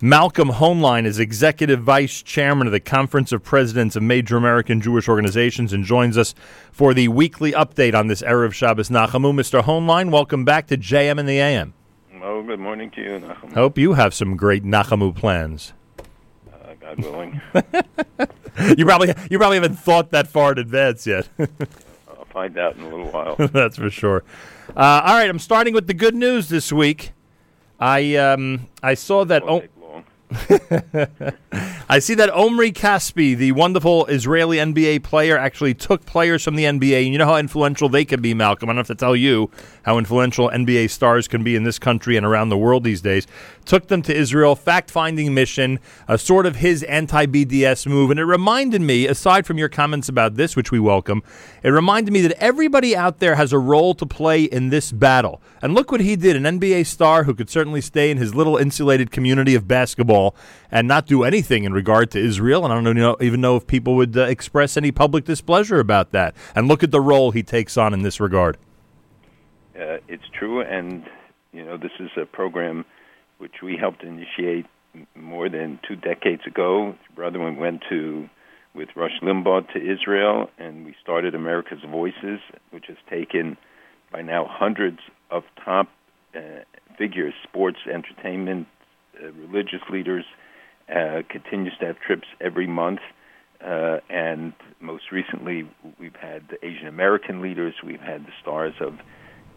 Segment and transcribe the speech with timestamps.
[0.00, 5.08] Malcolm Hoenlein is executive vice chairman of the Conference of Presidents of Major American Jewish
[5.08, 6.36] Organizations and joins us
[6.70, 9.32] for the weekly update on this Erev Shabbos Nachamu.
[9.34, 9.60] Mr.
[9.60, 11.74] Hoenlein, welcome back to JM in the AM.
[12.22, 13.54] Oh, good morning to you, Nachamu.
[13.54, 15.72] Hope you have some great Nachamu plans.
[16.48, 17.40] Uh, God willing.
[18.78, 21.28] you probably you probably haven't thought that far in advance yet.
[22.08, 23.34] I'll find out in a little while.
[23.52, 24.22] That's for sure.
[24.76, 27.10] Uh, all right, I'm starting with the good news this week.
[27.80, 29.42] I um, I saw that.
[29.42, 29.64] Oh,
[30.30, 30.60] take
[31.52, 31.77] long.
[31.90, 36.64] I see that Omri Caspi, the wonderful Israeli NBA player, actually took players from the
[36.64, 37.04] NBA.
[37.04, 38.68] And you know how influential they can be, Malcolm.
[38.68, 39.50] I don't have to tell you
[39.84, 43.26] how influential NBA stars can be in this country and around the world these days.
[43.64, 48.10] Took them to Israel, fact finding mission, a sort of his anti BDS move.
[48.10, 51.22] And it reminded me, aside from your comments about this, which we welcome,
[51.62, 55.40] it reminded me that everybody out there has a role to play in this battle.
[55.62, 58.58] And look what he did an NBA star who could certainly stay in his little
[58.58, 60.36] insulated community of basketball
[60.70, 62.64] and not do anything in regard to Israel.
[62.64, 66.34] And I don't even know if people would uh, express any public displeasure about that.
[66.54, 68.58] And look at the role he takes on in this regard.
[69.74, 71.04] Uh, it's true, and
[71.52, 72.84] you know this is a program
[73.42, 74.66] which we helped initiate
[75.14, 76.96] more than two decades ago.
[77.14, 78.28] Brother, we went to
[78.74, 83.56] with Rush Limbaugh to Israel, and we started America's Voices, which has taken
[84.12, 84.98] by now hundreds
[85.30, 85.88] of top
[86.34, 86.40] uh,
[86.96, 88.66] figures, sports, entertainment,
[89.22, 90.24] uh, religious leaders.
[90.88, 93.00] Uh, continues to have trips every month.
[93.60, 98.98] Uh, and most recently, we've had the Asian American leaders, we've had the stars of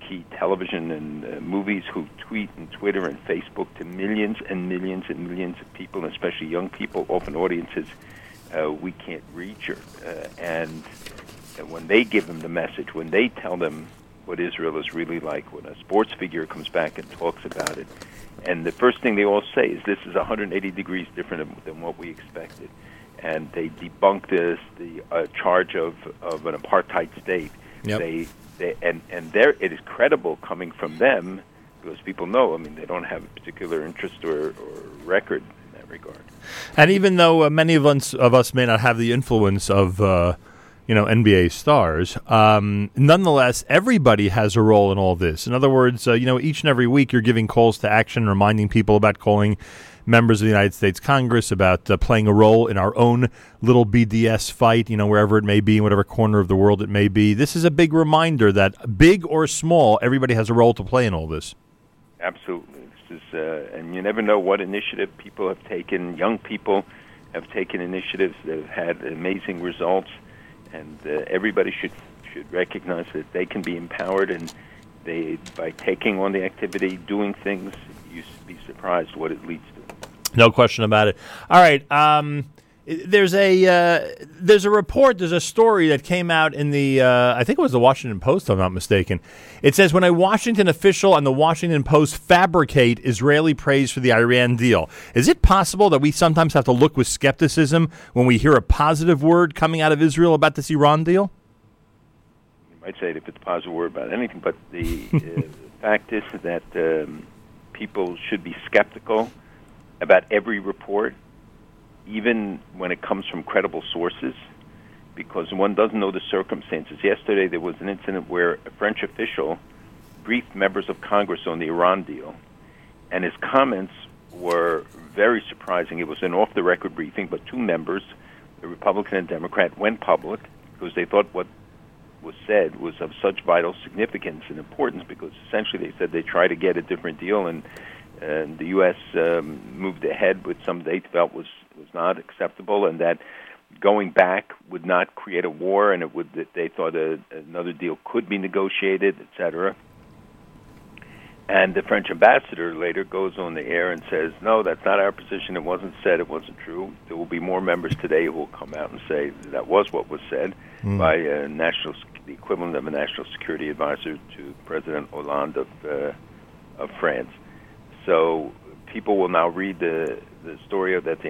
[0.01, 5.05] key television and uh, movies who tweet and Twitter and Facebook to millions and millions
[5.07, 7.87] and millions of people, especially young people, often audiences
[8.53, 9.69] uh, we can't reach.
[9.69, 10.83] Or, uh, and
[11.69, 13.87] when they give them the message, when they tell them
[14.31, 17.85] what Israel is really like, when a sports figure comes back and talks about it,
[18.45, 21.97] and the first thing they all say is this is 180 degrees different than what
[21.97, 22.69] we expected.
[23.19, 27.51] And they debunk this, the uh, charge of, of an apartheid state.
[27.83, 27.99] Yep.
[27.99, 28.27] They,
[28.57, 31.41] they, and and there it is credible coming from them
[31.81, 32.53] because people know.
[32.53, 36.23] I mean, they don't have a particular interest or, or record in that regard.
[36.77, 39.99] And even though uh, many of us, of us may not have the influence of,
[39.99, 40.37] uh,
[40.91, 45.47] you know, NBA stars, um, nonetheless, everybody has a role in all this.
[45.47, 48.27] In other words, uh, you know, each and every week you're giving calls to action,
[48.27, 49.55] reminding people about calling
[50.05, 53.29] members of the United States Congress, about uh, playing a role in our own
[53.61, 56.81] little BDS fight, you know, wherever it may be, in whatever corner of the world
[56.81, 57.33] it may be.
[57.33, 61.05] This is a big reminder that, big or small, everybody has a role to play
[61.05, 61.55] in all this.
[62.19, 62.81] Absolutely.
[63.07, 66.17] This is, uh, and you never know what initiative people have taken.
[66.17, 66.83] Young people
[67.31, 70.09] have taken initiatives that have had amazing results,
[70.73, 71.91] and uh, everybody should
[72.33, 74.53] should recognize that they can be empowered, and
[75.03, 77.73] they by taking on the activity, doing things,
[78.11, 80.37] you be surprised what it leads to.
[80.37, 81.17] No question about it.
[81.49, 81.89] All right.
[81.91, 82.45] Um,
[82.85, 85.19] there's a uh, there's a report.
[85.19, 88.19] There's a story that came out in the uh, I think it was the Washington
[88.19, 88.45] Post.
[88.45, 89.19] If I'm not mistaken.
[89.61, 94.11] It says when a Washington official and the Washington Post fabricate Israeli praise for the
[94.11, 94.89] Iran deal.
[95.13, 98.61] Is it possible that we sometimes have to look with skepticism when we hear a
[98.61, 101.31] positive word coming out of Israel about this Iran deal?
[102.71, 105.49] You might say it if it's a positive word about anything, but the, uh, the
[105.81, 107.27] fact is that um,
[107.73, 109.29] people should be skeptical
[110.01, 111.13] about every report,
[112.11, 114.35] even when it comes from credible sources,
[115.15, 116.97] because one doesn't know the circumstances.
[117.03, 119.57] Yesterday, there was an incident where a French official
[120.23, 122.35] briefed members of Congress on the Iran deal,
[123.11, 123.93] and his comments
[124.31, 124.85] were
[125.15, 125.99] very surprising.
[125.99, 128.03] It was an off the record briefing, but two members,
[128.61, 130.39] a Republican and Democrat, went public
[130.73, 131.47] because they thought what
[132.21, 136.49] was said was of such vital significance and importance because essentially they said they tried
[136.49, 137.63] to get a different deal and
[138.21, 138.97] and the U.S.
[139.15, 141.47] Um, moved ahead with some they felt was
[141.81, 143.17] was not acceptable, and that
[143.79, 147.73] going back would not create a war, and it would that they thought a, another
[147.73, 149.75] deal could be negotiated, etc.
[151.49, 155.11] And the French ambassador later goes on the air and says, "No, that's not our
[155.11, 155.57] position.
[155.57, 156.19] It wasn't said.
[156.19, 156.93] It wasn't true.
[157.07, 160.09] There will be more members today who will come out and say that was what
[160.09, 161.95] was said by a national,
[162.25, 166.13] the equivalent of a national security advisor to President Hollande of uh,
[166.77, 167.31] of France."
[168.05, 168.51] So
[168.91, 171.29] people will now read the the story of that the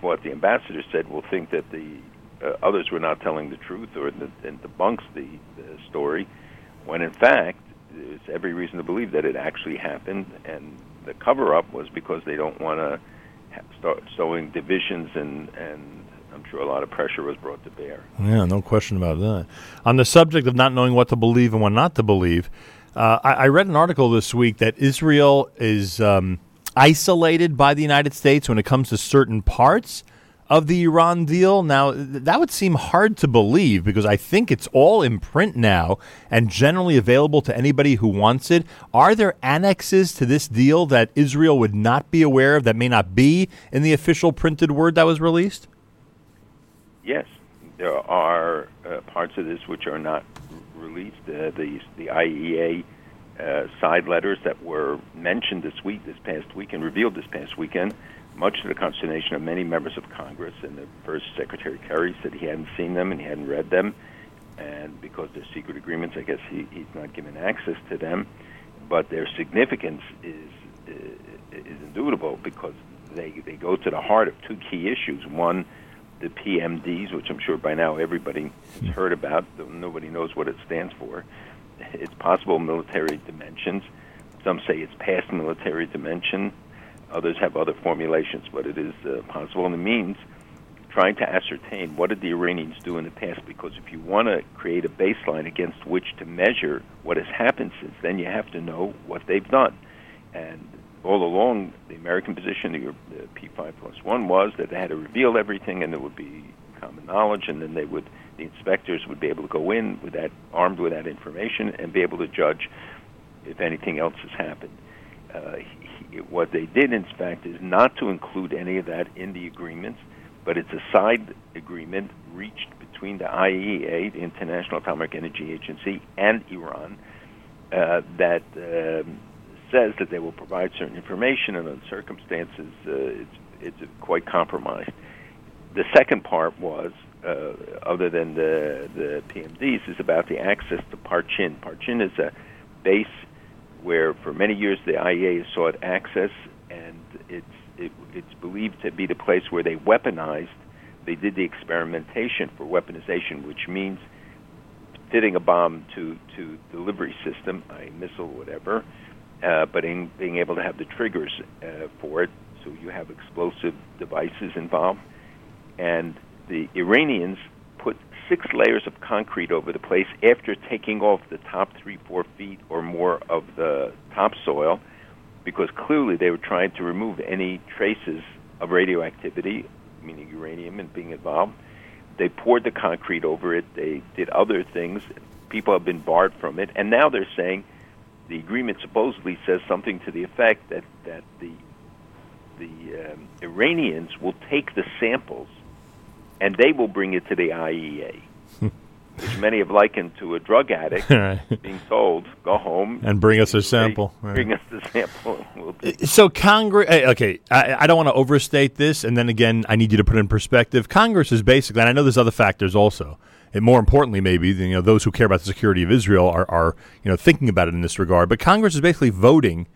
[0.00, 1.96] what the ambassador said will think that the
[2.42, 5.26] uh, others were not telling the truth or the, and debunks the,
[5.56, 6.26] the story,
[6.86, 7.60] when in fact
[7.92, 10.76] there's every reason to believe that it actually happened, and
[11.06, 13.00] the cover up was because they don't want to
[13.78, 18.02] start sowing divisions and and I'm sure a lot of pressure was brought to bear.
[18.18, 19.46] Yeah, no question about that.
[19.84, 22.48] On the subject of not knowing what to believe and what not to believe,
[22.96, 26.40] uh, I, I read an article this week that Israel is um,
[26.76, 30.04] isolated by the United States when it comes to certain parts
[30.48, 31.62] of the Iran deal.
[31.62, 35.98] Now, that would seem hard to believe because I think it's all in print now
[36.30, 38.66] and generally available to anybody who wants it.
[38.92, 42.88] Are there annexes to this deal that Israel would not be aware of that may
[42.88, 45.68] not be in the official printed word that was released?
[47.02, 47.26] Yes,
[47.78, 50.22] there are uh, parts of this which are not
[50.76, 51.16] released.
[51.26, 52.84] Uh, the the IAEA
[53.38, 57.56] uh, side letters that were mentioned this week, this past week, and revealed this past
[57.56, 57.94] weekend,
[58.34, 60.54] much to the consternation of many members of Congress.
[60.62, 63.94] And the first Secretary Kerry said he hadn't seen them and he hadn't read them,
[64.58, 68.26] and because they're secret agreements, I guess he, he's not given access to them.
[68.88, 70.50] But their significance is
[70.88, 70.92] uh,
[71.52, 72.74] is indubitable because
[73.14, 75.26] they they go to the heart of two key issues.
[75.26, 75.64] One
[76.22, 80.48] the PMDs, which I'm sure by now everybody has heard about, though nobody knows what
[80.48, 81.24] it stands for.
[81.92, 83.82] It's possible military dimensions.
[84.44, 86.52] Some say it's past military dimension.
[87.10, 89.66] Others have other formulations, but it is uh, possible.
[89.66, 90.16] And it means
[90.90, 94.28] trying to ascertain what did the Iranians do in the past, because if you want
[94.28, 98.50] to create a baseline against which to measure what has happened since then, you have
[98.52, 99.76] to know what they've done.
[100.34, 100.68] And
[101.02, 104.96] all along, the American position, the, the P5 plus one, was that they had to
[104.96, 106.44] reveal everything, and it would be
[106.82, 110.12] common knowledge, and then they would, the inspectors would be able to go in with
[110.14, 112.68] that, armed with that information, and be able to judge
[113.44, 114.76] if anything else has happened.
[115.34, 115.56] Uh,
[116.10, 119.46] he, what they did, in fact, is not to include any of that in the
[119.46, 119.98] agreements,
[120.44, 126.44] but it's a side agreement reached between the IAEA, the International Atomic Energy Agency, and
[126.50, 126.98] Iran
[127.72, 128.42] uh, that.
[128.56, 129.20] Um,
[129.72, 134.90] says that they will provide certain information, and in circumstances, uh, it's it's quite compromised.
[135.74, 136.92] The second part was,
[137.24, 141.56] uh, other than the the PMDs, is about the access to Parchin.
[141.62, 142.32] Parchin is a
[142.84, 143.06] base
[143.82, 146.30] where, for many years, the IAEA sought access,
[146.70, 147.46] and it's
[147.78, 150.48] it, it's believed to be the place where they weaponized.
[151.06, 153.98] They did the experimentation for weaponization, which means
[155.10, 158.84] fitting a bomb to to delivery system, a missile, whatever,
[159.42, 161.32] uh, but in being able to have the triggers
[161.62, 162.30] uh, for it,
[162.62, 165.00] so you have explosive devices involved.
[165.78, 166.14] And
[166.48, 167.38] the Iranians
[167.78, 167.96] put
[168.28, 172.60] six layers of concrete over the place after taking off the top three, four feet
[172.68, 174.80] or more of the topsoil,
[175.44, 178.22] because clearly they were trying to remove any traces
[178.60, 179.64] of radioactivity,
[180.02, 181.52] meaning uranium, and being involved.
[182.16, 183.64] They poured the concrete over it.
[183.74, 185.02] They did other things.
[185.48, 187.64] People have been barred from it, and now they're saying
[188.28, 191.52] the agreement supposedly says something to the effect that that the
[192.58, 195.48] the um, Iranians will take the samples
[196.42, 198.20] and they will bring it to the IAEA,
[198.60, 201.08] which many have likened to a drug addict
[201.62, 205.46] being told, "Go home and bring us a sample." Bring us the sample.
[205.56, 205.74] We'll
[206.04, 209.76] so Congress, eh, okay, I, I don't want to overstate this, and then again, I
[209.76, 210.88] need you to put it in perspective.
[210.88, 213.18] Congress is basically, and I know there's other factors also
[213.54, 216.50] and more importantly, maybe you know those who care about the security of Israel are,
[216.50, 218.28] are you know thinking about it in this regard.
[218.28, 219.68] But Congress is basically voting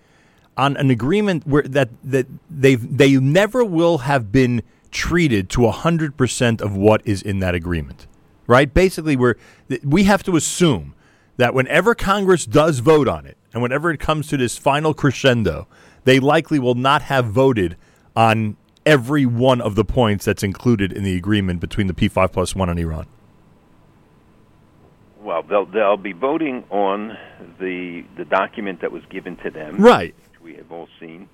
[0.57, 6.17] on an agreement where that that they they never will have been treated to hundred
[6.17, 8.07] percent of what is in that agreement,
[8.47, 8.73] right?
[8.73, 9.37] Basically, we're
[9.85, 10.95] we have to assume
[11.37, 15.67] that whenever Congress does vote on it, and whenever it comes to this final crescendo,
[16.05, 17.77] they likely will not have voted
[18.15, 22.55] on every one of the points that's included in the agreement between the P5 plus
[22.55, 23.07] one and Iran
[25.27, 27.19] well, they'll they'll be voting on
[27.59, 30.15] the the document that was given to them, right?
[30.31, 31.29] Which we have all seen.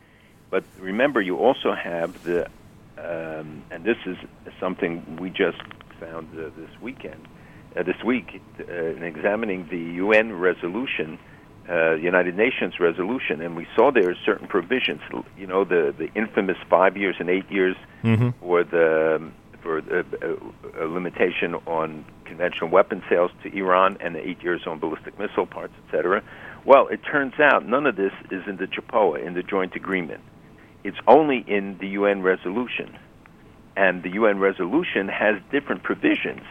[0.50, 2.48] But remember, you also have the,
[2.98, 4.16] um, and this is
[4.60, 5.58] something we just
[6.00, 7.26] found uh, this weekend,
[7.76, 11.18] uh, this week, uh, in examining the UN resolution,
[11.68, 15.00] uh, United Nations resolution, and we saw there are certain provisions.
[15.38, 18.30] You know, the the infamous five years and eight years, mm-hmm.
[18.44, 20.04] or the um, for a,
[20.80, 25.18] a, a limitation on conventional weapon sales to Iran and the eight years on ballistic
[25.18, 26.22] missile parts, etc.
[26.64, 30.20] Well, it turns out none of this is in the JCPOA, in the joint agreement.
[30.84, 32.96] It's only in the UN resolution.
[33.76, 36.42] And the UN resolution has different provisions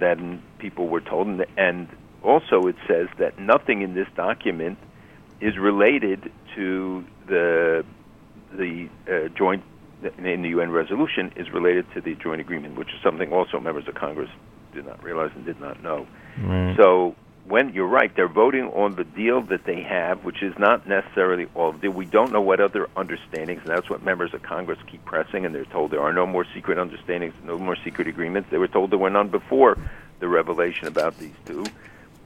[0.00, 1.42] than people were told.
[1.56, 1.88] And
[2.22, 4.78] also, it says that nothing in this document
[5.40, 7.84] is related to the
[8.52, 9.62] the uh, joint
[10.18, 13.88] in the UN resolution is related to the joint agreement, which is something also members
[13.88, 14.30] of Congress
[14.74, 16.06] did not realize and did not know.
[16.38, 16.76] Right.
[16.76, 17.14] So
[17.46, 21.46] when you're right, they're voting on the deal that they have, which is not necessarily
[21.54, 21.90] all deal.
[21.90, 25.54] We don't know what other understandings, and that's what members of Congress keep pressing, and
[25.54, 28.48] they're told there are no more secret understandings, no more secret agreements.
[28.50, 29.76] They were told there were none before
[30.20, 31.64] the revelation about these two.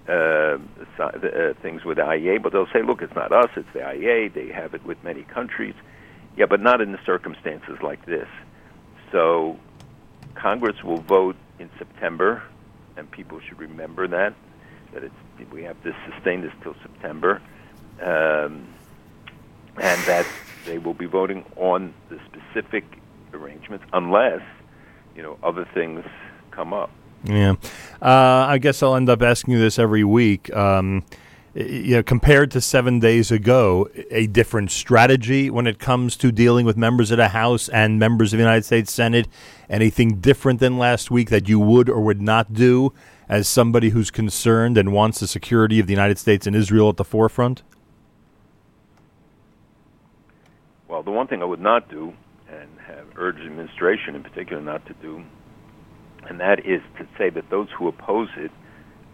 [0.09, 0.59] uh,
[0.99, 4.33] uh, things with the IAEA, but they'll say, look, it's not us, it's the IAEA.
[4.33, 5.75] They have it with many countries.
[6.37, 8.29] Yeah, but not in the circumstances like this.
[9.13, 9.59] So
[10.35, 12.43] Congress will vote in September,
[12.97, 14.35] and people should remember that
[14.93, 15.15] that it's
[15.53, 17.41] we have to sustain this till September,
[18.03, 18.67] um,
[19.77, 20.27] and that
[20.67, 22.85] they will be voting on the specific
[23.33, 24.43] arrangements unless
[25.15, 26.05] you know other things
[26.51, 26.91] come up.
[27.25, 27.55] Yeah,
[28.03, 30.55] uh, I guess I'll end up asking you this every week.
[30.55, 31.05] Um,
[31.55, 36.65] you know, compared to seven days ago, a different strategy when it comes to dealing
[36.67, 39.27] with members of the House and members of the United States Senate?
[39.69, 42.93] Anything different than last week that you would or would not do
[43.29, 46.97] as somebody who's concerned and wants the security of the United States and Israel at
[46.97, 47.63] the forefront?
[50.89, 52.15] Well, the one thing I would not do,
[52.51, 55.23] and have urged the administration in particular not to do,
[56.27, 58.51] and that is to say that those who oppose it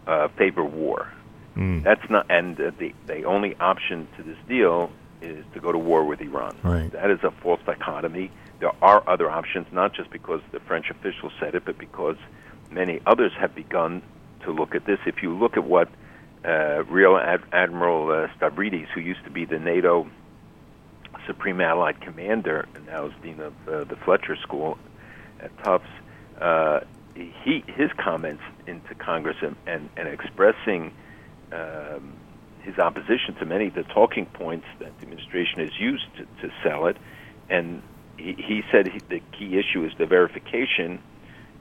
[0.07, 1.11] uh, favor war.
[1.57, 1.83] Mm.
[1.83, 4.91] That's not, and uh, the the only option to this deal
[5.21, 6.55] is to go to war with Iran.
[6.63, 6.91] Right.
[6.91, 8.31] That is a false dichotomy.
[8.59, 12.17] There are other options, not just because the French officials said it, but because
[12.69, 14.01] many others have begun
[14.43, 14.99] to look at this.
[15.05, 15.89] If you look at what
[16.43, 20.07] uh, Rear Ad- Admiral uh, Stavridis, who used to be the NATO
[21.25, 24.77] Supreme Allied Commander and now is dean of uh, the Fletcher School
[25.39, 25.87] at Tufts,
[26.39, 26.81] uh,
[27.15, 30.93] he his comments into Congress and, and, and expressing
[31.51, 32.13] um,
[32.61, 36.53] his opposition to many of the talking points that the administration has used to, to
[36.63, 36.97] sell it,
[37.49, 37.81] and
[38.17, 40.99] he, he said he, the key issue is the verification.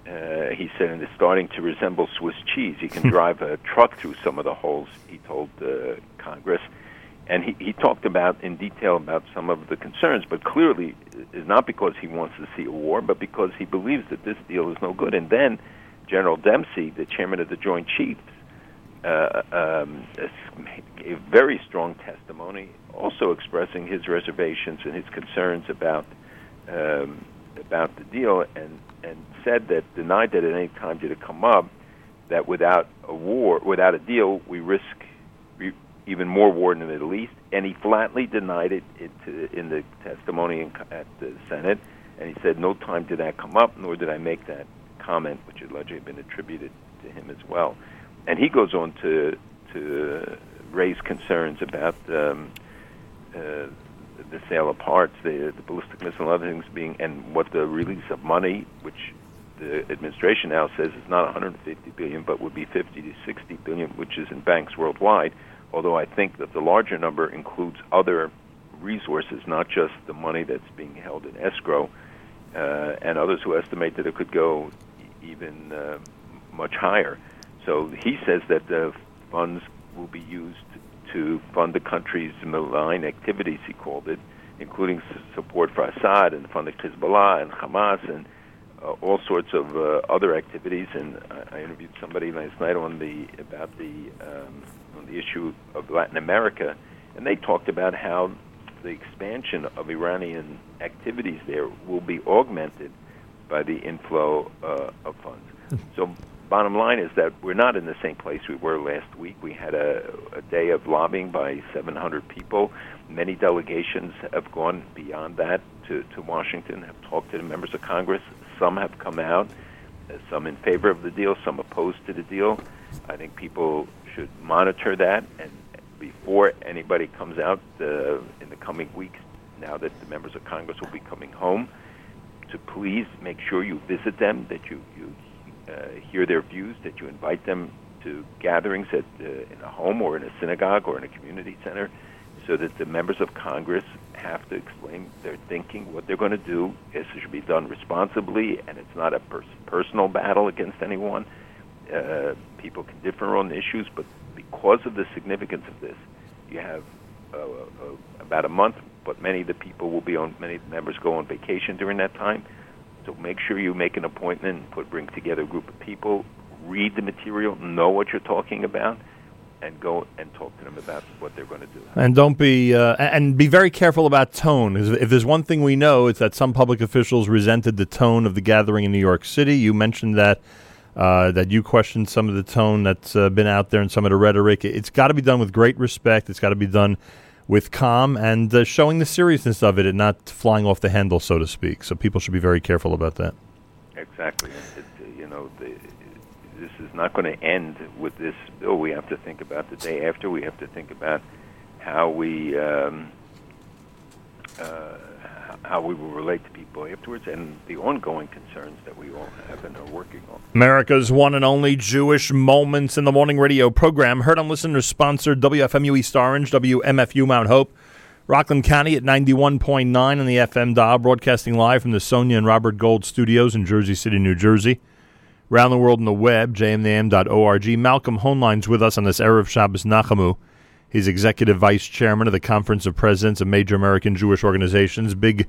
[0.06, 2.76] Uh, he said, and it's starting to resemble Swiss cheese.
[2.80, 4.88] You can drive a truck through some of the holes.
[5.08, 6.61] He told uh, Congress,
[7.26, 10.25] and he, he talked about in detail about some of the concerns.
[10.28, 10.94] But clearly,
[11.32, 14.37] is not because he wants to see a war, but because he believes that this
[14.46, 15.14] deal is no good.
[15.14, 15.58] And then
[16.06, 18.20] General Dempsey, the chairman of the Joint Chiefs,
[19.04, 20.06] uh, um,
[20.96, 26.06] gave very strong testimony, also expressing his reservations and his concerns about
[26.68, 27.25] um,
[27.61, 31.44] about the deal, and and said that denied that at any time did it come
[31.44, 31.68] up
[32.28, 34.84] that without a war, without a deal, we risk
[36.06, 38.84] even more war in the Middle East, and he flatly denied it
[39.52, 41.78] in the testimony at the Senate,
[42.18, 44.66] and he said no time did that come up, nor did I make that
[44.99, 46.70] comment, which had allegedly been attributed
[47.02, 47.76] to him as well.
[48.26, 49.37] And he goes on to
[49.73, 50.38] to
[50.70, 52.50] raise concerns about um,
[53.34, 53.66] uh,
[54.30, 57.66] the sale of parts, the, the ballistic missile, and other things being, and what the
[57.66, 59.12] release of money, which
[59.59, 63.90] the administration now says is not 150 billion, but would be 50 to 60 billion,
[63.90, 65.33] which is in banks worldwide.
[65.73, 68.30] Although I think that the larger number includes other
[68.80, 71.88] resources, not just the money that's being held in escrow,
[72.54, 74.71] uh, and others who estimate that it could go
[75.23, 75.99] even uh,
[76.52, 77.18] much higher.
[77.66, 78.92] So he says that the
[79.30, 79.64] funds
[79.97, 80.59] will be used
[81.14, 84.18] to fund the country's malign activities, he called it,
[84.61, 85.00] including
[85.35, 88.26] support for Assad and funding Hezbollah and Hamas and
[88.83, 90.88] uh, all sorts of uh, other activities.
[90.92, 94.62] And I, I interviewed somebody last night on the about the um,
[94.99, 96.76] on the issue of Latin America,
[97.16, 98.30] and they talked about how
[98.83, 102.92] the expansion of Iranian activities there will be augmented
[103.49, 105.44] by the inflow uh, of funds.
[105.97, 106.14] So
[106.48, 109.36] bottom line is that we're not in the same place we were last week.
[109.42, 112.72] We had a, a day of lobbying by 700 people.
[113.08, 117.82] Many delegations have gone beyond that to, to Washington, have talked to the members of
[117.82, 118.22] Congress.
[118.58, 119.48] Some have come out,
[120.30, 122.60] some in favor of the deal, some opposed to the deal.
[123.08, 125.50] I think people should monitor that, and
[125.98, 129.18] before anybody comes out uh, in the coming weeks,
[129.60, 131.68] now that the members of Congress will be coming home,
[132.50, 135.14] to please make sure you visit them, that you, you
[136.11, 140.16] hear their views, that you invite them to gatherings at uh, in a home or
[140.16, 141.90] in a synagogue or in a community center,
[142.47, 146.37] so that the members of Congress have to explain their thinking, what they're going to
[146.37, 146.75] do.
[146.92, 151.25] This should be done responsibly, and it's not a pers- personal battle against anyone.
[151.92, 154.04] Uh, people can differ on issues, but
[154.35, 155.97] because of the significance of this,
[156.50, 156.83] you have
[157.33, 158.76] uh, uh, about a month.
[159.04, 160.35] But many of the people will be on.
[160.40, 162.44] Many members go on vacation during that time.
[163.06, 166.25] So make sure you make an appointment and put bring together a group of people,
[166.66, 168.99] read the material, know what you're talking about,
[169.61, 171.82] and go and talk to them about what they're going to do.
[171.94, 174.76] And don't be uh, and be very careful about tone.
[174.76, 178.34] If there's one thing we know, it's that some public officials resented the tone of
[178.34, 179.56] the gathering in New York City.
[179.56, 180.40] You mentioned that.
[180.96, 184.04] Uh, that you questioned some of the tone that's uh, been out there and some
[184.04, 184.64] of the rhetoric.
[184.64, 186.30] It's got to be done with great respect.
[186.30, 186.99] It's got to be done
[187.46, 191.20] with calm and uh, showing the seriousness of it and not flying off the handle,
[191.20, 191.84] so to speak.
[191.84, 193.34] So people should be very careful about that.
[193.96, 194.50] Exactly.
[194.76, 194.84] It,
[195.18, 195.74] you know, the,
[196.58, 198.76] this is not going to end with this bill.
[198.76, 200.30] We have to think about the day after.
[200.30, 201.20] We have to think about
[201.78, 203.12] how we um,
[204.58, 204.96] uh,
[205.62, 209.64] how we will relate to people afterwards, and the ongoing concerns that we all have
[209.64, 210.40] and are working on.
[210.54, 215.40] America's one and only Jewish Moments in the Morning radio program, heard on listener sponsored
[215.40, 217.73] WFMU East Orange, WMFU Mount Hope.
[218.26, 222.78] Rockland County at 91.9 on the FM dial, broadcasting live from the Sonia and Robert
[222.78, 224.80] Gold studios in Jersey City, New Jersey.
[225.50, 227.78] Around the world on the web, jmnam.org.
[227.78, 230.38] Malcolm Hoenlein's with us on this Erev Shabbos Nachamu.
[230.94, 235.16] He's executive vice chairman of the Conference of Presidents of Major American Jewish Organizations.
[235.16, 235.48] Big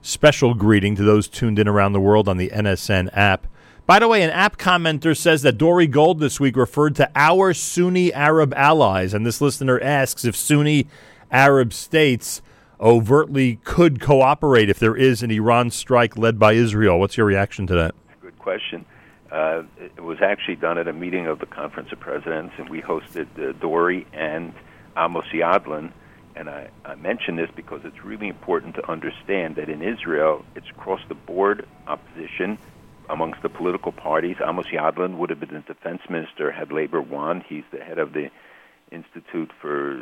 [0.00, 3.46] special greeting to those tuned in around the world on the NSN app.
[3.84, 7.52] By the way, an app commenter says that Dore Gold this week referred to our
[7.52, 10.86] Sunni Arab allies, and this listener asks if Sunni
[11.30, 12.40] Arab states
[12.80, 16.98] overtly could cooperate if there is an Iran strike led by Israel.
[16.98, 17.94] What's your reaction to that?
[18.22, 18.86] Good question.
[19.30, 22.80] Uh, it was actually done at a meeting of the Conference of Presidents, and we
[22.80, 24.54] hosted uh, Dore and
[24.98, 25.92] Amos Yadlin.
[26.36, 30.68] And I, I mention this because it's really important to understand that in Israel, it's
[30.70, 32.58] across the board opposition
[33.08, 34.36] amongst the political parties.
[34.46, 37.42] Amos Yadlin would have been the defense minister had labor won.
[37.48, 38.30] He's the head of the
[38.90, 40.00] Institute for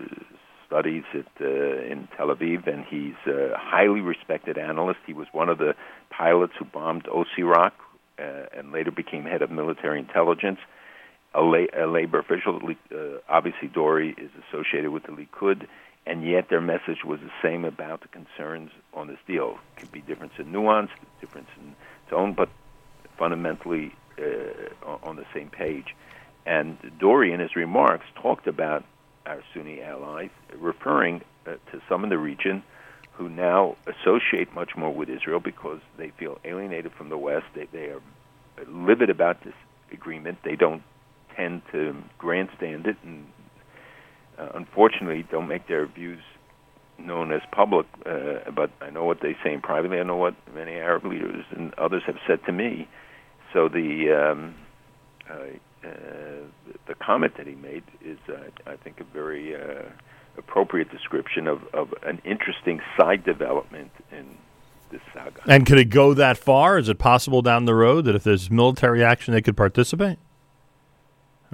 [0.67, 5.01] studies at uh, in Tel Aviv, and he's a highly respected analyst.
[5.07, 5.75] He was one of the
[6.11, 7.73] pilots who bombed Osirak,
[8.19, 8.23] uh,
[8.57, 10.59] and later became head of military intelligence.
[11.37, 12.59] A, la- a labor official,
[12.91, 12.97] uh,
[13.29, 15.67] obviously Dore is associated with the Likud,
[16.07, 19.59] and yet their message was the same about the concerns on this deal.
[19.77, 20.91] It could be difference in nuance,
[21.21, 21.75] difference in
[22.09, 22.49] tone, but
[23.19, 25.95] fundamentally uh, on the same page.
[26.47, 28.85] And Dore, in his remarks, talked about
[29.27, 32.63] our Sunni allies, referring uh, to some in the region
[33.13, 37.47] who now associate much more with Israel because they feel alienated from the West.
[37.55, 38.01] They, they are
[38.69, 39.55] livid about this
[39.91, 40.39] agreement.
[40.45, 40.83] They don't
[41.37, 43.27] tend to grandstand it, and
[44.39, 46.21] uh, unfortunately, don't make their views
[46.99, 47.87] known as public.
[48.05, 49.99] Uh, but I know what they say in privately.
[49.99, 52.89] I know what many Arab leaders and others have said to me.
[53.53, 54.55] So the um,
[55.31, 55.35] uh,
[55.85, 55.89] uh,
[56.87, 59.83] the comment that he made is, uh, I think, a very uh,
[60.37, 64.37] appropriate description of, of an interesting side development in
[64.91, 65.41] this saga.
[65.47, 66.79] And could it go that far?
[66.79, 70.19] Is it possible down the road that if there's military action, they could participate?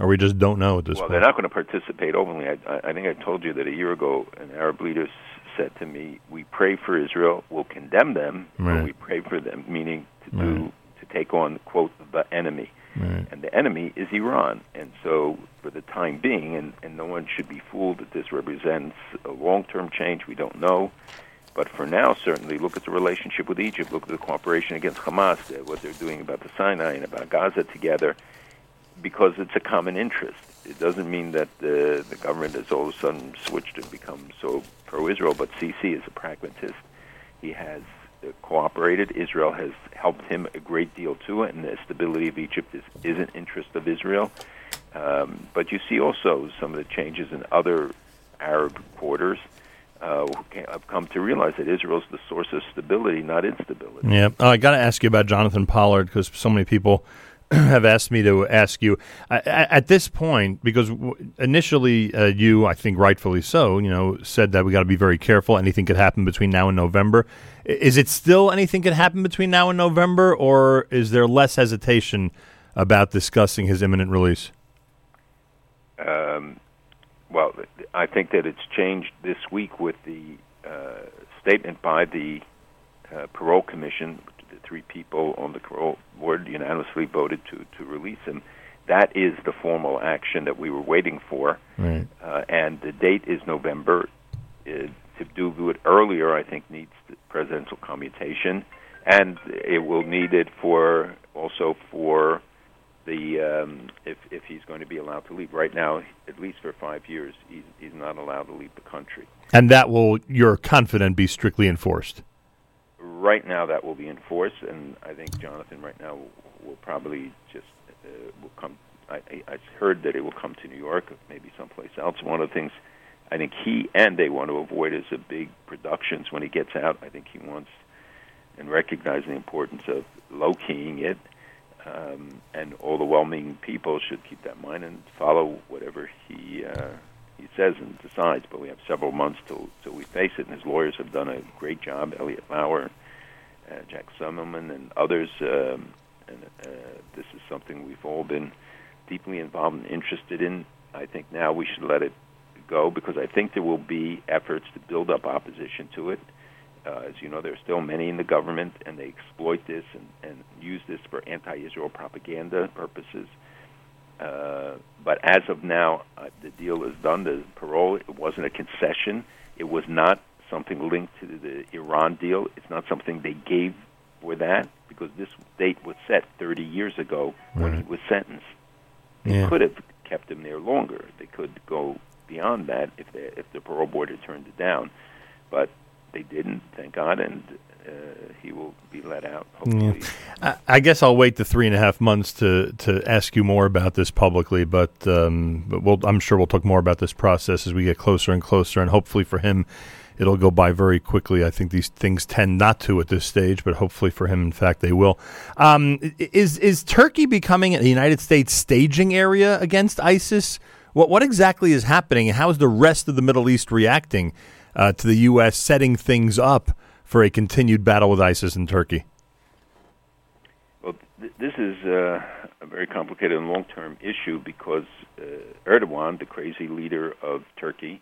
[0.03, 1.13] Or we just don't know at this well, point?
[1.13, 2.49] they're not going to participate openly.
[2.49, 5.09] I, I think I told you that a year ago, an Arab leader
[5.57, 7.45] said to me, "We pray for Israel.
[7.51, 8.79] We'll condemn them, right.
[8.79, 10.45] but we pray for them," meaning to right.
[10.45, 12.71] do to take on quote the enemy.
[12.97, 13.27] Right.
[13.31, 14.63] And the enemy is Iran.
[14.75, 18.33] And so, for the time being, and, and no one should be fooled that this
[18.33, 20.91] represents a long term change, we don't know.
[21.55, 24.99] But for now, certainly, look at the relationship with Egypt, look at the cooperation against
[24.99, 28.17] Hamas, uh, what they're doing about the Sinai and about Gaza together,
[29.03, 30.39] because it's a common interest.
[30.65, 34.29] It doesn't mean that the, the government has all of a sudden switched and become
[34.41, 36.75] so pro Israel, but Sisi is a pragmatist.
[37.41, 37.83] He has
[38.43, 39.13] cooperated.
[39.13, 43.19] Israel has helped him a great deal too, and the stability of Egypt is, is
[43.19, 44.31] an interest of Israel.
[44.95, 47.91] Um, but you see also some of the changes in other
[48.41, 49.39] Arab quarters
[50.01, 50.27] uh,
[50.69, 54.09] have come to realize that Israel is the source of stability, not instability.
[54.09, 57.05] Yeah, uh, I got to ask you about Jonathan Pollard because so many people
[57.57, 58.97] have asked me to ask you
[59.31, 60.91] uh, at this point because
[61.39, 64.97] initially uh, you, I think rightfully so, you know, said that we got to be
[64.97, 65.59] very careful.
[65.59, 67.27] Anything could happen between now and November.
[67.67, 72.31] Is it still anything could happen between now and November, or is there less hesitation
[72.75, 74.51] about discussing his imminent release?
[75.99, 76.59] Um,
[77.31, 77.53] well,
[77.93, 81.03] I think that it's changed this week with the uh,
[81.43, 82.41] statement by the
[83.15, 84.23] uh, parole commission
[84.73, 85.61] three people on the
[86.19, 88.41] board unanimously voted to, to release him.
[88.89, 91.59] That is the formal action that we were waiting for.
[91.77, 92.09] Right.
[92.23, 94.09] Uh, and the date is November.
[94.67, 94.87] Uh,
[95.19, 96.91] to do it earlier, I think, needs
[97.29, 98.65] presidential commutation.
[99.05, 102.41] And it will need it for also for
[103.05, 105.53] the um, if if he's going to be allowed to leave.
[105.53, 109.29] Right now, at least for five years, he's he's not allowed to leave the country.
[109.53, 112.23] And that will, you're confident, be strictly enforced
[113.03, 116.31] right now that will be enforced, and I think Jonathan right now will,
[116.65, 117.67] will probably just
[118.05, 118.79] uh, will come.
[119.11, 122.23] I, I heard that it will come to New York, maybe someplace else.
[122.23, 122.73] One of the things
[123.31, 126.77] I think he and they want to avoid is a big productions when he gets
[126.77, 126.99] out.
[127.03, 127.71] I think he wants
[128.59, 131.19] and recognize the importance of low keying it.
[131.85, 136.65] Um, and all the well-meaning people should keep that in mind and follow whatever he
[136.65, 136.91] uh,
[137.43, 138.47] he says and decides.
[138.51, 141.29] But we have several months till till we face it, and his lawyers have done
[141.29, 142.15] a great job.
[142.19, 142.91] Eliot Lauer
[143.71, 145.29] uh, Jacques Semmelman and others.
[145.41, 145.95] Um,
[146.29, 146.69] and uh,
[147.17, 148.53] this is something we've all been
[149.09, 150.65] deeply involved and interested in.
[150.95, 152.13] I think now we should let it
[152.69, 156.21] go because I think there will be efforts to build up opposition to it.
[156.87, 159.85] Uh, as you know, there are still many in the government, and they exploit this
[159.93, 163.27] and, and use this for anti-Israel propaganda purposes.
[163.27, 163.52] Uh,
[165.05, 167.25] but as of now, uh, the deal is done.
[167.25, 169.25] The parole it wasn't a concession.
[169.57, 172.47] It was not something linked to the Iran deal.
[172.57, 173.75] It's not something they gave
[174.21, 178.45] for that because this date was set 30 years ago when he was sentenced.
[179.25, 179.49] They Yeah.
[179.49, 181.07] could have kept him there longer.
[181.19, 184.91] They could go beyond that if they, if the parole board had turned it down,
[185.51, 185.71] but
[186.13, 186.63] they didn't.
[186.77, 187.72] Thank God, and uh,
[188.43, 189.47] he will be let out.
[189.55, 190.03] Hopefully,
[190.43, 193.45] I, I guess I'll wait the three and a half months to, to ask you
[193.45, 197.13] more about this publicly, but um, but we'll, I'm sure we'll talk more about this
[197.13, 199.65] process as we get closer and closer, and hopefully for him,
[200.19, 201.45] it'll go by very quickly.
[201.45, 204.53] I think these things tend not to at this stage, but hopefully for him, in
[204.53, 205.19] fact, they will.
[205.57, 210.59] Um, is is Turkey becoming a United States staging area against ISIS?
[210.95, 214.33] What what exactly is happening, and how is the rest of the Middle East reacting
[214.75, 215.57] uh, to the U.S.
[215.57, 216.77] setting things up
[217.13, 219.05] for a continued battle with ISIS in Turkey?
[220.83, 222.23] Well, th- this is uh,
[222.63, 224.87] a very complicated and long-term issue because
[225.19, 225.25] uh,
[225.67, 228.01] Erdogan, the crazy leader of Turkey,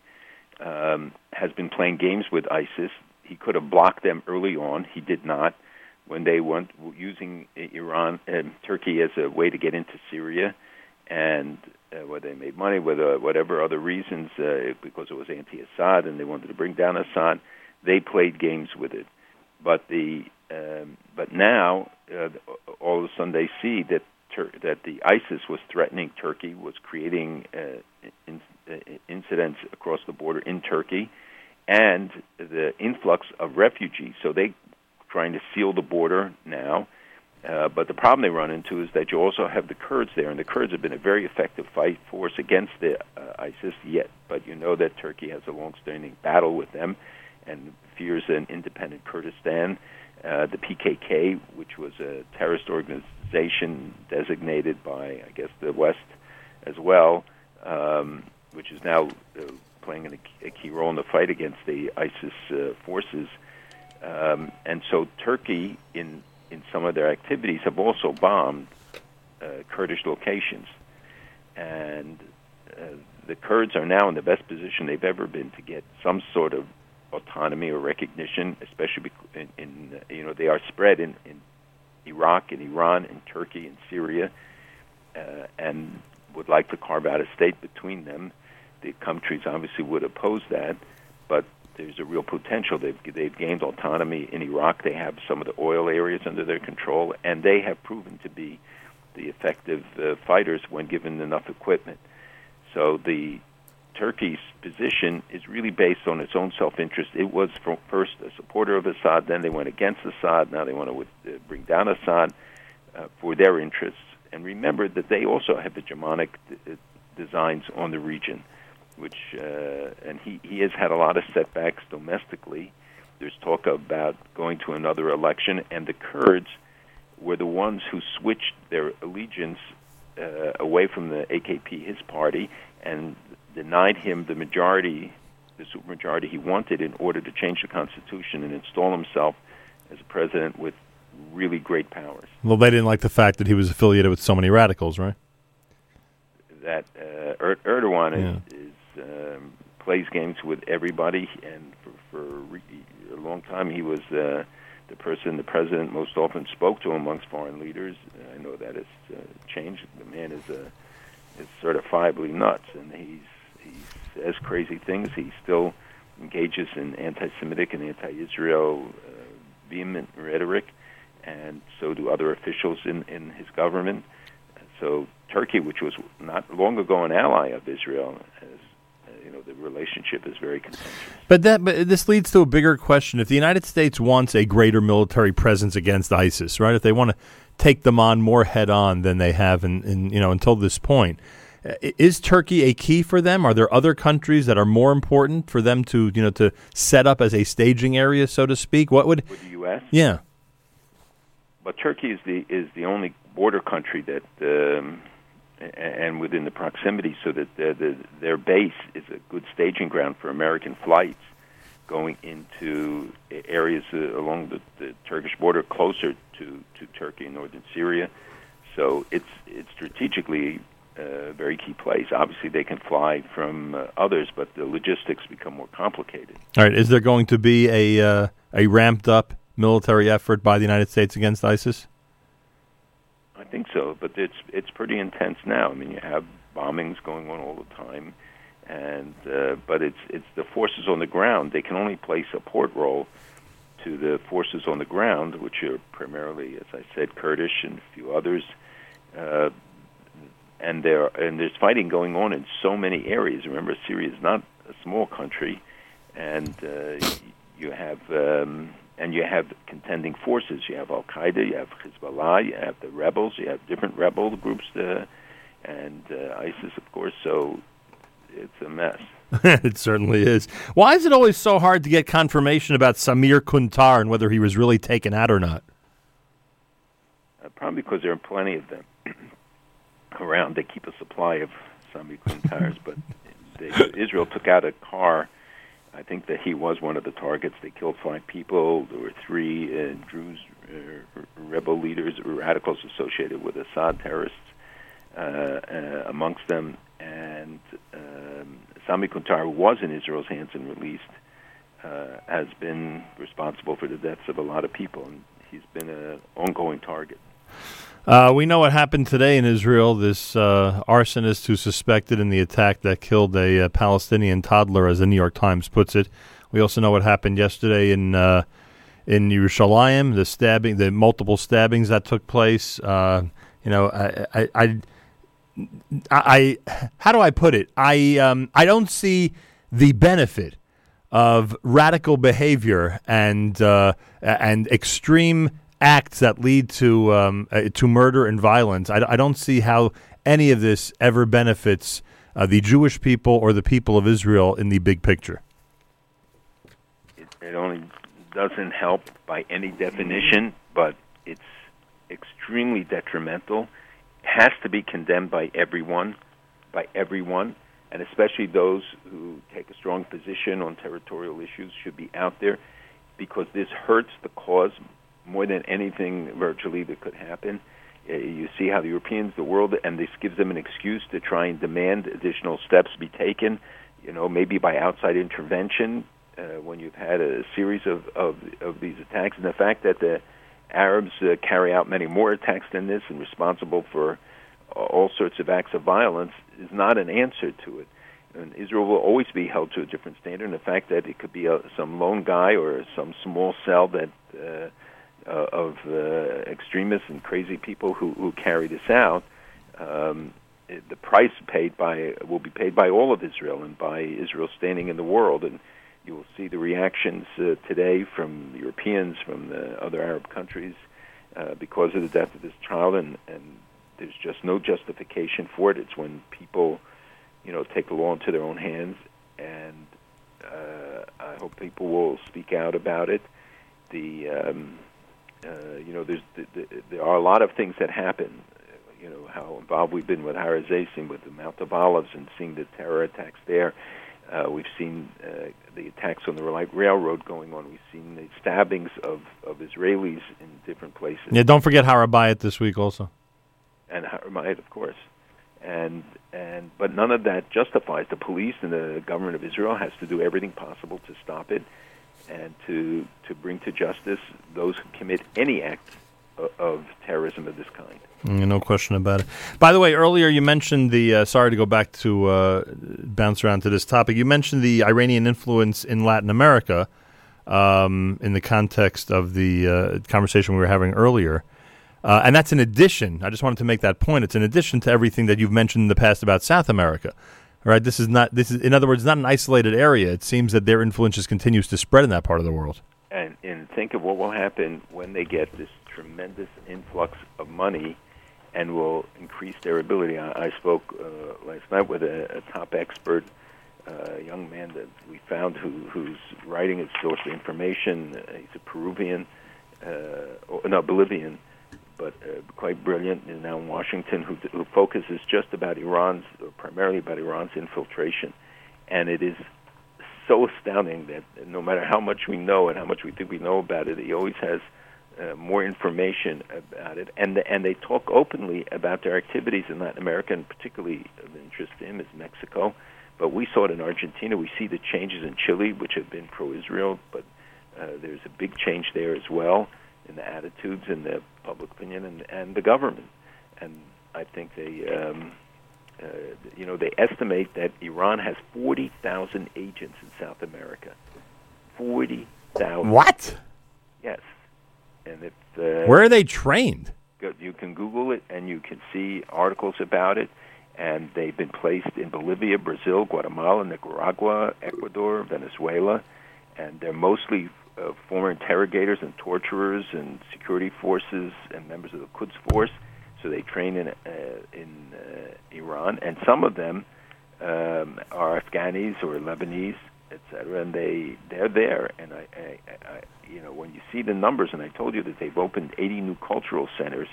[0.61, 2.89] um, has been playing games with ISIS.
[3.23, 4.87] He could have blocked them early on.
[4.93, 5.55] He did not.
[6.07, 10.55] When they went using Iran and Turkey as a way to get into Syria,
[11.07, 11.57] and
[11.91, 16.23] uh, they made money, whether whatever other reasons, uh, because it was anti-Assad and they
[16.23, 17.41] wanted to bring down Assad,
[17.85, 19.05] they played games with it.
[19.63, 22.29] But the um, but now uh,
[22.79, 24.01] all of a sudden they see that
[24.35, 27.81] Tur- that the ISIS was threatening Turkey, was creating uh,
[28.27, 28.75] in, uh,
[29.09, 31.09] incidents across the border in Turkey,
[31.67, 34.13] and the influx of refugees.
[34.23, 34.53] So they
[35.09, 36.87] trying to seal the border now.
[37.47, 40.29] Uh, but the problem they run into is that you also have the Kurds there,
[40.29, 44.11] and the Kurds have been a very effective fight force against the uh, ISIS yet.
[44.29, 46.95] But you know that Turkey has a long-standing battle with them,
[47.47, 49.77] and fears an independent Kurdistan.
[50.23, 55.97] Uh, the PKK, which was a terrorist organization designated by, I guess, the West
[56.67, 57.23] as well,
[57.63, 58.23] um,
[58.53, 59.41] which is now uh,
[59.81, 63.27] playing a, a key role in the fight against the ISIS uh, forces.
[64.03, 68.67] Um, and so Turkey, in in some of their activities, have also bombed
[69.41, 70.67] uh, Kurdish locations,
[71.55, 72.19] and
[72.77, 72.95] uh,
[73.27, 76.53] the Kurds are now in the best position they've ever been to get some sort
[76.53, 76.65] of
[77.11, 81.41] autonomy or recognition, especially in, in uh, you know they are spread in, in
[82.05, 84.31] Iraq and Iran and Turkey and Syria,
[85.15, 86.01] uh, and
[86.35, 88.31] would like to carve out a state between them.
[88.81, 90.75] The countries obviously would oppose that,
[91.27, 91.45] but
[91.75, 92.77] there's a real potential.
[92.79, 94.83] They've they've gained autonomy in Iraq.
[94.83, 98.29] They have some of the oil areas under their control, and they have proven to
[98.29, 98.59] be
[99.13, 101.99] the effective uh, fighters when given enough equipment.
[102.73, 103.39] So the
[104.01, 107.11] Turkey's position is really based on its own self-interest.
[107.13, 107.51] It was
[107.87, 110.51] first a supporter of Assad, then they went against Assad.
[110.51, 112.33] Now they want to uh, bring down Assad
[112.95, 113.99] uh, for their interests.
[114.31, 116.77] And remember that they also have hegemonic d-
[117.15, 118.43] designs on the region,
[118.95, 122.73] which uh, and he he has had a lot of setbacks domestically.
[123.19, 126.47] There's talk about going to another election, and the Kurds
[127.19, 129.59] were the ones who switched their allegiance
[130.17, 132.49] uh, away from the AKP, his party,
[132.81, 133.15] and
[133.53, 135.13] denied him the majority,
[135.57, 139.35] the supermajority he wanted, in order to change the constitution and install himself
[139.91, 140.73] as a president with
[141.33, 142.27] really great powers.
[142.43, 145.15] Well, they didn't like the fact that he was affiliated with so many radicals, right?
[146.63, 152.61] That uh, er- Erdogan is, is um, plays games with everybody, and for, for re-
[153.11, 154.43] a long time he was uh,
[154.87, 157.95] the person the president most often spoke to amongst foreign leaders.
[158.33, 159.85] I know that has uh, changed.
[159.97, 160.69] The man is uh,
[161.39, 163.19] is certifiably nuts, and he's
[163.63, 163.71] he
[164.15, 165.09] says crazy things.
[165.15, 165.73] He still
[166.21, 169.11] engages in anti-Semitic and anti-Israel uh,
[169.69, 170.65] vehement rhetoric,
[171.23, 174.03] and so do other officials in in his government.
[174.81, 178.49] So Turkey, which was not long ago an ally of Israel, has
[179.07, 180.91] uh, you know the relationship is very contentious.
[181.27, 184.43] But that, but this leads to a bigger question: If the United States wants a
[184.43, 186.75] greater military presence against ISIS, right?
[186.75, 187.17] If they want to
[187.57, 190.79] take them on more head on than they have, in, in you know, until this
[190.79, 191.19] point,
[191.81, 193.45] is Turkey a key for them?
[193.45, 197.05] Are there other countries that are more important for them to, you know, to set
[197.05, 198.91] up as a staging area, so to speak?
[198.91, 199.27] What would?
[199.29, 200.19] With the U.S., Yeah,
[201.63, 205.01] but Turkey is the is the only border country that, um,
[205.59, 210.15] and within the proximity, so that the, the, their base is a good staging ground
[210.17, 211.21] for American flights
[211.87, 213.11] going into
[213.47, 218.09] areas uh, along the, the Turkish border closer to, to Turkey and northern Syria.
[218.75, 220.59] So it's it's strategically
[220.97, 222.07] a very key place.
[222.11, 226.37] Obviously, they can fly from uh, others, but the logistics become more complicated.
[226.57, 230.57] All right, is there going to be a uh, a ramped up military effort by
[230.57, 231.87] the United States against ISIS?
[233.37, 235.71] I think so, but it's it's pretty intense now.
[235.71, 236.25] I mean, you have
[236.55, 238.13] bombings going on all the time,
[238.67, 241.51] and uh, but it's it's the forces on the ground.
[241.51, 243.07] They can only play support role
[243.83, 247.95] to the forces on the ground, which are primarily, as I said, Kurdish and a
[247.95, 248.43] few others.
[250.61, 253.45] And there and there's fighting going on in so many areas.
[253.45, 255.61] Remember, Syria is not a small country,
[256.15, 257.03] and uh,
[257.57, 260.61] you have um, and you have contending forces.
[260.69, 264.35] You have Al Qaeda, you have Hezbollah, you have the rebels, you have different rebel
[264.35, 265.05] groups, uh,
[265.65, 267.13] and uh, ISIS, of course.
[267.23, 267.59] So
[268.29, 268.99] it's a mess.
[269.43, 270.45] it certainly is.
[270.73, 274.39] Why is it always so hard to get confirmation about Samir Kuntar and whether he
[274.39, 275.63] was really taken out or not?
[277.43, 278.83] Uh, probably because there are plenty of them
[280.19, 280.55] around.
[280.55, 281.49] They keep a supply of
[281.93, 282.95] Samir Kuntars, but
[283.59, 283.69] they,
[284.01, 285.29] Israel took out a car.
[285.93, 287.55] I think that he was one of the targets.
[287.61, 288.85] They killed five people.
[288.85, 294.37] There were three uh, Druze uh, rebel leaders, radicals associated with Assad terrorists
[295.17, 297.59] uh, uh amongst them, and
[297.93, 301.03] um, Sami Kuntar, was in Israel's hands and released,
[301.83, 305.89] uh, has been responsible for the deaths of a lot of people, and he's been
[305.89, 307.19] an ongoing target.
[308.07, 309.93] Uh, we know what happened today in Israel.
[309.93, 314.97] This uh, arsonist who's suspected in the attack that killed a, uh, Palestinian toddler, as
[314.97, 316.09] the New York Times puts it.
[316.51, 318.43] We also know what happened yesterday in uh,
[319.05, 322.79] in Yerushalayim, the stabbing, the multiple stabbings that took place.
[322.79, 323.23] Uh,
[323.63, 324.81] you know, I, I, I
[326.09, 326.57] I,
[326.97, 327.69] how do I put it?
[327.77, 329.33] I um, I don't see
[329.71, 330.55] the benefit
[331.11, 338.25] of radical behavior and uh, and extreme acts that lead to um, uh, to murder
[338.25, 338.89] and violence.
[338.89, 339.91] I, I, don't see how
[340.25, 342.01] any of this ever benefits
[342.35, 345.41] uh, the Jewish people or the people of Israel in the big picture.
[347.17, 347.83] It, it only
[348.33, 351.41] doesn't help by any definition, but it's
[352.09, 353.69] extremely detrimental It
[354.23, 356.15] has to be condemned by everyone,
[356.71, 357.55] by everyone,
[357.91, 362.57] and especially those who take a strong position on territorial issues should be out there
[363.17, 364.71] because this hurts the cause
[365.25, 367.59] more than anything virtually that could happen.
[368.09, 371.19] Uh, you see how the Europeans, the world, and this gives them an excuse to
[371.19, 373.59] try and demand additional steps be taken.
[374.03, 376.03] You know, maybe by outside intervention
[376.37, 379.99] uh, when you've had a series of, of of these attacks, and the fact that
[379.99, 380.21] the
[380.71, 384.17] Arabs uh, carry out many more attacks than this and responsible for
[384.75, 387.87] uh, all sorts of acts of violence is not an answer to it.
[388.33, 390.45] And Israel will always be held to a different standard.
[390.45, 393.89] And the fact that it could be a, some lone guy or some small cell
[393.89, 394.69] that uh,
[395.31, 399.23] uh, of uh, extremists and crazy people who, who carry this out,
[399.77, 400.33] um,
[400.67, 404.87] the price paid by will be paid by all of Israel and by Israel standing
[404.87, 405.43] in the world.
[405.43, 405.59] And
[406.05, 410.75] you will see the reactions uh, today from Europeans, from the other Arab countries,
[411.35, 413.57] uh, because of the death of this child, and, and
[413.97, 415.77] there's just no justification for it.
[415.77, 416.79] It's when people,
[417.45, 418.97] you know, take the law into their own hands,
[419.37, 419.87] and
[420.43, 423.21] uh, I hope people will speak out about it.
[423.91, 424.79] The, um,
[425.45, 428.41] uh, you know, there's the, the, there are a lot of things that happen.
[429.01, 432.27] You know how involved we've been with Har HaZeisim, with the Mount of Olives, and
[432.37, 433.73] seeing the terror attacks there
[434.31, 437.69] uh, we've seen uh, the attacks on the railroad going on.
[437.69, 441.27] We've seen the stabbings of, of Israelis in different places.
[441.31, 443.09] Yeah, don't forget Har HaBayit this week also.
[443.89, 444.95] And Har HaBayit, of course.
[445.61, 449.91] And and but none of that justifies the police and the government of Israel has
[449.99, 451.61] to do everything possible to stop it
[452.29, 454.19] and to to bring to justice
[454.53, 455.95] those who commit any act
[456.59, 457.99] of terrorism of this kind.
[458.25, 459.27] Mm, no question about it.
[459.59, 461.15] By the way, earlier you mentioned the.
[461.15, 464.15] Uh, sorry to go back to uh, bounce around to this topic.
[464.15, 466.87] You mentioned the Iranian influence in Latin America
[467.47, 471.43] um, in the context of the uh, conversation we were having earlier.
[472.03, 473.21] Uh, and that's in addition.
[473.23, 474.23] I just wanted to make that point.
[474.23, 477.13] It's in addition to everything that you've mentioned in the past about South America.
[477.63, 478.33] Right, this is not.
[478.33, 480.11] This is, in other words, not an isolated area.
[480.11, 482.81] It seems that their influence just continues to spread in that part of the world.
[483.11, 487.97] And, and think of what will happen when they get this tremendous influx of money
[488.53, 490.17] and will increase their ability.
[490.17, 493.23] I, I spoke uh, last night with a, a top expert,
[493.87, 498.15] uh, a young man that we found who, who's writing his source of information.
[498.15, 499.27] Uh, he's a Peruvian,
[499.85, 501.37] uh, or, no, Bolivian,
[502.01, 503.29] but uh, quite brilliant.
[503.29, 506.25] Is now in Washington, who, who focuses just about Iran's,
[506.57, 508.33] primarily about Iran's infiltration,
[508.87, 509.35] and it is
[510.27, 513.37] so astounding that no matter how much we know and how much we think we
[513.37, 514.61] know about it, he always has
[515.21, 519.77] uh, more information about it, and the, and they talk openly about their activities in
[519.77, 522.73] Latin America, and particularly of interest to him is Mexico.
[523.19, 524.35] But we saw it in Argentina.
[524.35, 527.23] We see the changes in Chile, which have been pro-Israel, but
[527.79, 529.67] uh, there's a big change there as well
[530.09, 533.07] in the attitudes and the public opinion and, and the government.
[533.59, 533.79] And
[534.15, 535.31] I think they, um,
[536.01, 536.07] uh,
[536.57, 540.93] you know, they estimate that Iran has 40,000 agents in South America.
[541.77, 542.89] 40,000.
[542.89, 543.37] What?
[544.03, 544.19] Yes.
[545.05, 546.91] And if uh, Where are they trained?
[547.39, 550.29] you can Google it and you can see articles about it.
[550.77, 556.01] And they've been placed in Bolivia, Brazil, Guatemala, Nicaragua, Ecuador, Venezuela,
[556.57, 562.07] and they're mostly uh, former interrogators and torturers and security forces and members of the
[562.07, 562.71] Quds Force.
[563.21, 563.91] So they train in uh,
[564.53, 566.85] in uh, Iran, and some of them
[567.39, 569.77] um, are Afghanis or Lebanese,
[570.11, 570.61] etc.
[570.61, 571.91] And they they're there.
[571.99, 575.03] And I, I, I, you know, when you see the numbers, and I told you
[575.03, 577.07] that they've opened 80 new cultural centers,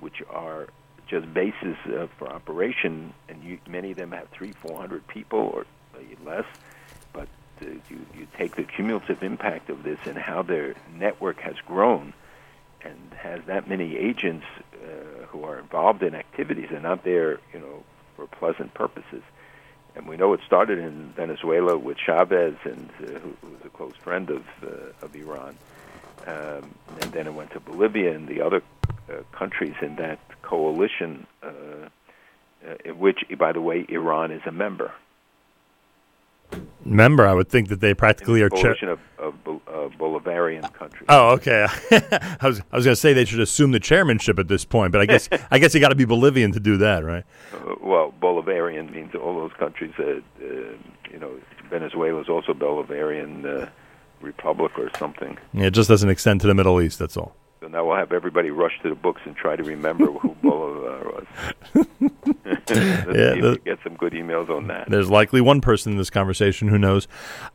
[0.00, 0.68] which are
[1.08, 5.40] just bases uh, for operation, and you, many of them have three, four hundred people
[5.40, 5.66] or
[6.24, 6.44] less.
[7.12, 7.28] But
[7.60, 12.12] you, you take the cumulative impact of this and how their network has grown
[12.82, 17.60] and has that many agents uh, who are involved in activities and not there, you
[17.60, 17.84] know,
[18.16, 19.22] for pleasant purposes.
[19.94, 23.68] And we know it started in Venezuela with Chavez, and uh, who, who was a
[23.70, 25.56] close friend of uh, of Iran.
[26.26, 28.62] Um, and then it went to Bolivia and the other
[29.08, 34.52] uh, countries in that coalition, uh, uh, in which, by the way, Iran is a
[34.52, 34.92] member.
[36.84, 38.48] Member, I would think that they practically are.
[38.48, 41.04] the Cha- coalition of, of uh, Bolivarian countries.
[41.10, 41.66] oh, okay.
[41.90, 44.90] I was I was going to say they should assume the chairmanship at this point,
[44.92, 47.24] but I guess I guess you got to be Bolivian to do that, right?
[47.52, 49.92] Uh, well, Bolivarian means all those countries.
[49.98, 50.46] that uh,
[51.12, 51.30] you know,
[51.68, 53.68] Venezuela is also Bolivarian uh,
[54.22, 55.36] Republic or something.
[55.52, 56.98] Yeah, it just doesn't extend to the Middle East.
[56.98, 57.36] That's all.
[57.60, 61.24] So now we'll have everybody rush to the books and try to remember who Bolivar
[61.74, 61.86] was.
[62.70, 64.88] Yeah, the- get some good emails on that.
[64.88, 67.08] There's likely one person in this conversation who knows.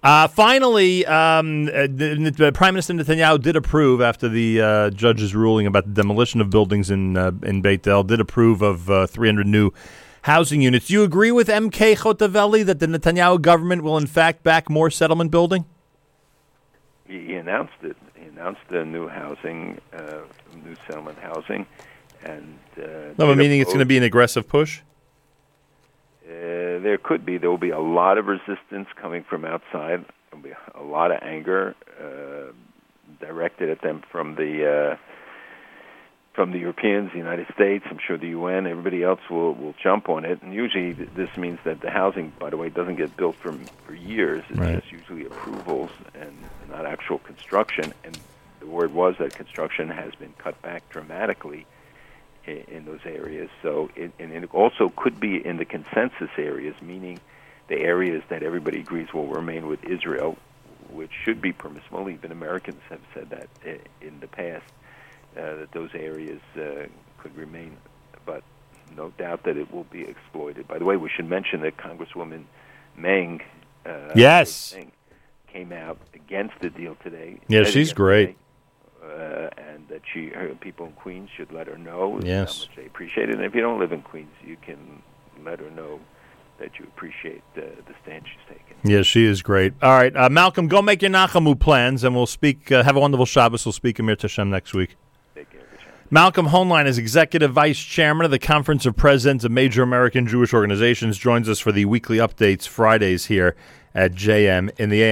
[0.04, 5.34] Uh, finally, um, uh, the, the Prime Minister Netanyahu did approve after the uh, judge's
[5.34, 8.04] ruling about the demolition of buildings in uh, in Beit El.
[8.04, 9.72] Did approve of uh, 300 new
[10.24, 10.88] housing units.
[10.88, 14.90] Do you agree with MK Hotovely that the Netanyahu government will in fact back more
[14.92, 15.66] settlement building?
[17.08, 17.96] He, he announced it.
[18.36, 20.20] Announced the new housing, uh,
[20.66, 21.66] new settlement housing,
[22.26, 24.82] and uh, No, but meaning it's going to be an aggressive push.
[26.28, 27.38] Uh, there could be.
[27.38, 30.04] There will be a lot of resistance coming from outside.
[30.30, 32.52] There'll be a lot of anger uh,
[33.26, 34.98] directed at them from the uh,
[36.36, 37.86] from the Europeans, the United States.
[37.90, 40.42] I'm sure the UN, everybody else will will jump on it.
[40.42, 43.54] And usually, this means that the housing, by the way, doesn't get built for
[43.86, 44.44] for years.
[44.50, 44.76] It's Right.
[44.80, 46.36] just usually approvals and
[46.70, 47.94] not actual construction.
[48.04, 48.18] And
[48.60, 51.66] the word was that construction has been cut back dramatically
[52.46, 53.50] in, in those areas.
[53.62, 57.20] So, it, and it also could be in the consensus areas, meaning
[57.70, 60.38] the areas that everybody agrees will remain with Israel,
[60.92, 62.10] which should be permissible.
[62.10, 63.48] Even Americans have said that
[64.02, 64.66] in the past
[65.36, 67.78] that those areas uh, could remain,
[68.26, 68.44] but
[68.96, 70.68] no doubt that it will be exploited.
[70.68, 72.44] By the way, we should mention that Congresswoman
[72.98, 73.42] Meng,
[73.86, 74.74] uh, Yes.
[74.76, 74.92] Meng
[75.52, 77.40] came out against the deal today.
[77.48, 78.38] Yeah, she's great.
[79.04, 82.64] Uh, and that she, her people in Queens should let her know Yes.
[82.64, 83.36] how much they appreciate it.
[83.36, 85.02] And if you don't live in Queens, you can
[85.44, 86.00] let her know
[86.58, 88.76] that you appreciate uh, the stand she's taken.
[88.84, 89.74] Yes, she is great.
[89.82, 92.72] All right, uh, Malcolm, go make your Nachamu plans, and we'll speak.
[92.72, 93.66] Uh, have a wonderful Shabbos.
[93.66, 94.96] We'll speak Amir Tashem next week.
[96.12, 100.54] Malcolm Hoenlein is Executive Vice Chairman of the Conference of Presidents of Major American Jewish
[100.54, 101.18] Organizations.
[101.18, 103.56] Joins us for the weekly updates Fridays here
[103.96, 105.04] at JM in the AM.